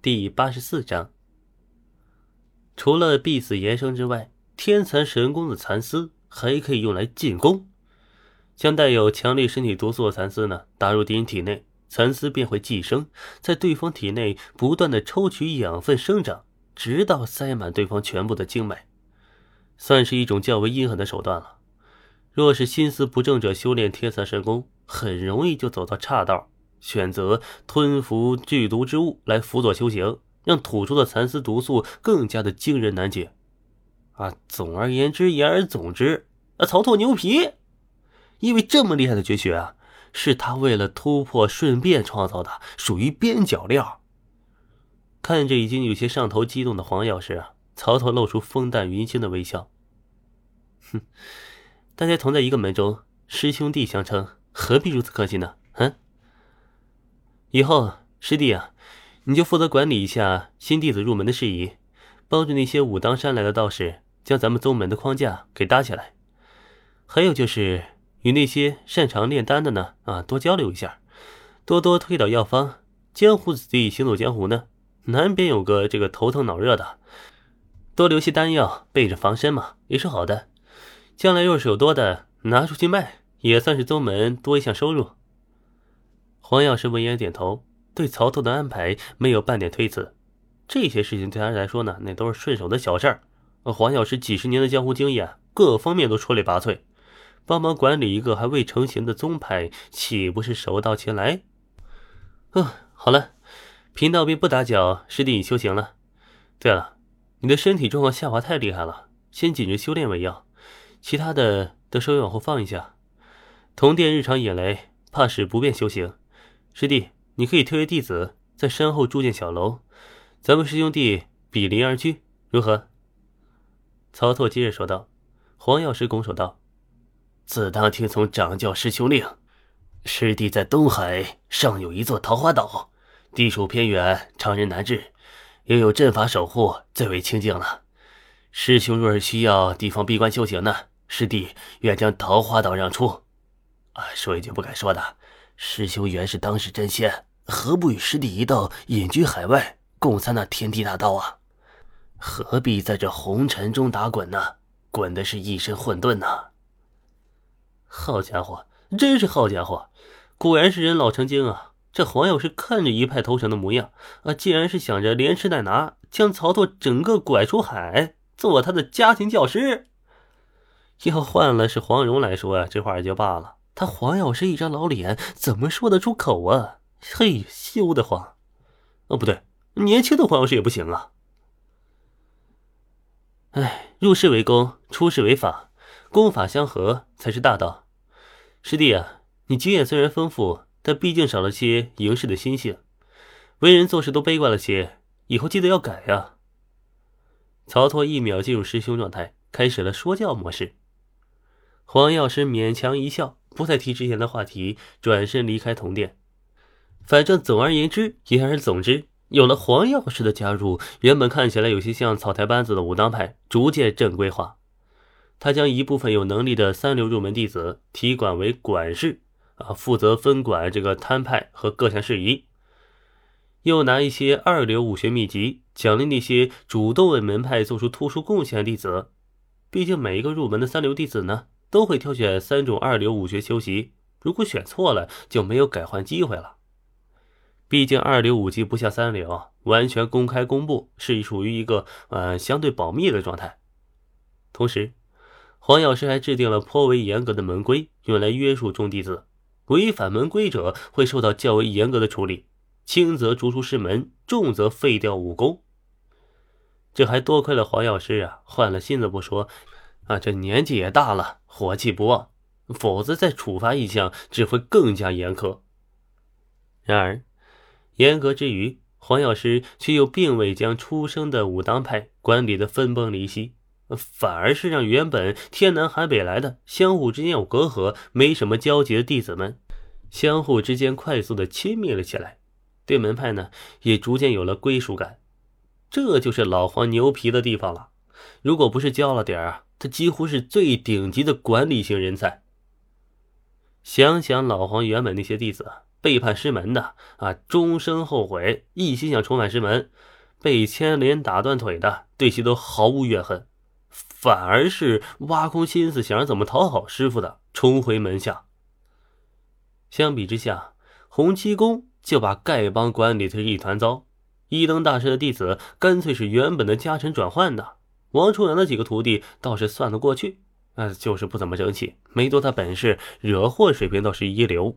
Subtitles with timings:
[0.00, 1.10] 第八十四章。
[2.76, 7.68] 除了必死延生之外，天蚕神功的蚕丝还可以用来进攻。
[8.54, 13.08] 将带有强力身体毒素的蚕丝呢打入敌人体内，蚕丝便会寄生
[13.40, 16.44] 在对方体内，不断的抽取养分生长，
[16.76, 18.86] 直到塞满对方全部的经脉，
[19.76, 21.58] 算是一种较为阴狠的手段了。
[22.32, 26.48] 若是心思不正者修炼天蚕神功，很容易就走到岔道，
[26.80, 33.32] 选择吞服剧毒之物来辅佐修行，让吐出的蚕丝毒素更加的惊人难解。
[34.12, 37.50] 啊，总而言之，言而总之，啊，曹拓牛皮。
[38.40, 39.74] 因为这么厉害的绝学啊，
[40.12, 44.00] 是他为了突破顺便创造的，属于边角料。
[45.22, 49.70] 看着已经有些上头激动的黄药师啊，曹操露出风淡云轻的微笑。
[50.90, 51.02] 哼，
[51.94, 55.56] 大家同在一个门中，师兄弟相称，何必如此客气呢？
[57.50, 58.70] 以后师弟啊，
[59.24, 61.72] 你就负责管理一下新弟子入门的事宜，
[62.28, 66.12] 帮助那些武当山来的道士将咱们宗门的框架给搭起来。
[67.06, 67.84] 还有就是。
[68.22, 70.98] 与那些擅长炼丹的呢，啊，多交流一下，
[71.64, 72.78] 多多推导药方。
[73.14, 74.64] 江湖子弟行走江湖呢，
[75.04, 76.98] 难免有个这个头疼脑热的，
[77.94, 80.48] 多留些丹药备着防身嘛，也是好的。
[81.16, 85.10] 将来若是有多的，拿出去卖，也算是宗门多一项收入。
[86.50, 87.62] 黄药师闻言点头，
[87.94, 90.14] 对曹操的安排没有半点推辞。
[90.66, 93.20] 这些事情对他来说呢，那都是顺手的小事儿。
[93.64, 96.78] 黄药师几十年的江湖经验，各方面都出类拔萃。
[97.44, 101.42] 帮忙管理一个还未成型的宗派，岂不是手到擒来？
[102.52, 103.32] 嗯，好了，
[103.92, 105.96] 贫道便不打搅师弟你修行了。
[106.58, 106.94] 对了，
[107.40, 110.46] 你的身体状况下滑太厉害了，先紧着修炼为要，
[111.02, 112.94] 其他的都稍微往后放一下。
[113.76, 116.14] 铜殿日常引雷，怕是不便修行。
[116.80, 119.80] 师弟，你可以推为弟子，在山后筑建小楼，
[120.40, 122.86] 咱们师兄弟比邻而居，如何？
[124.12, 125.08] 曹拓接着说道。
[125.56, 126.60] 黄药师拱手道。
[127.44, 129.26] 自当听从掌教师兄令，
[130.04, 132.92] 师弟在东海尚有一座桃花岛，
[133.34, 135.12] 地处偏远，常人难至，
[135.64, 137.82] 又有阵法守护，最为清静了。
[138.52, 140.76] 师兄若是需要地方闭关修行呢，
[141.08, 141.48] 师弟
[141.80, 143.24] 愿将桃花岛让出。
[143.94, 145.16] 啊，说一句不敢说的，
[145.60, 151.38] 师兄原是当世真仙，何不与师弟一道隐居海外，共参那天地大道啊？
[152.16, 154.54] 何必在这红尘中打滚呢？
[154.92, 156.50] 滚的是一身混沌呐！
[157.88, 158.66] 好家伙，
[158.96, 159.88] 真是好家伙，
[160.38, 161.72] 果然是人老成精啊！
[161.92, 163.90] 这黄药师看着一派投降的模样
[164.22, 169.88] 啊，竟然是想着连吃带拿，将曹操整个拐出海，做他的家庭教师。
[171.02, 173.56] 要换了是黄蓉来说呀，这话也就罢了。
[173.78, 176.80] 他黄药师一张老脸，怎么说得出口啊？
[177.00, 178.34] 嘿，羞得慌！
[179.06, 179.42] 哦，不对，
[179.74, 181.12] 年轻的黄药师也不行啊。
[183.52, 185.70] 哎，入世为公，出世为法。
[186.10, 187.86] 功法相合才是大道，
[188.62, 192.78] 师弟啊，你经验虽然丰富，但毕竟少了些赢世的心性，
[193.60, 196.34] 为人做事都悲观了些，以后记得要改呀。
[197.68, 200.74] 曹拓一秒进入师兄状态，开始了说教模式。
[201.84, 206.16] 黄药师勉强一笑，不再提之前的话题，转身离开铜殿。
[207.04, 214.58] 反正总而言之，言而总之，有了黄药师的加入，原本看起来有些像草台班子的武当派，逐渐正规化。
[215.40, 219.22] 他将一部分有能力的三流入门弟子提管为管事，
[219.56, 222.44] 啊，负责分管这个摊派和各项事宜；
[223.64, 229.10] 又拿一些二流武学秘籍奖励那些主动为门派做出突出贡献的弟子。
[229.68, 236.56] 毕竟每一个入门的三流弟子呢，都会挑选三种二流武学修习，如果选错了，就没有改换机会了。
[237.68, 243.58] 毕竟二流武技不像三流，完全公开公布，是属于一个呃相对保密的状态。
[244.52, 244.94] 同时，
[245.58, 249.26] 黄药师还制定了颇为严格的门规，用来约束众弟子。
[249.66, 252.46] 违反门规者会受到较为严格的处理，
[252.86, 255.62] 轻则逐出师门，重则废掉武功。
[256.94, 259.46] 这还多亏了黄药师啊，换了心子不说，
[260.08, 262.30] 啊，这年纪也大了，火气不旺，
[262.68, 265.60] 否则再处罚一项只会更加严苛。
[266.82, 267.22] 然而，
[267.96, 273.54] 严格之余，黄药师却又并未将出生的武当派管理的分崩离析。
[273.96, 279.58] 反而是让原本天南海北来的、相互之间有隔阂、没什么交集的弟子们，
[280.10, 282.36] 相互之间快速的亲密了起来，
[282.84, 283.50] 对门派呢
[283.80, 285.20] 也逐渐有了归属感。
[285.88, 287.88] 这就是老黄牛皮的地方了。
[288.42, 292.42] 如果不是教了点儿，他几乎是最顶级的管理型人才。
[293.82, 295.70] 想想老黄原本那些弟子，
[296.00, 299.88] 背叛师门的啊，终生后悔，一心想重返师门；
[300.42, 303.46] 被牵连打断腿的，对其都毫无怨恨，
[303.88, 308.44] 反而是挖空心思想着怎么讨好师傅的，重回门下。
[309.90, 310.74] 相比之下，
[311.08, 314.04] 洪七公就把丐帮管理的一团糟。
[314.50, 317.77] 一灯大师的弟子干脆是原本的家臣转换的，
[318.12, 320.38] 王重阳的几个徒弟倒是算得过去，
[320.76, 324.76] 嗯就是不怎么争气，没多大本事，惹祸水平倒是一流。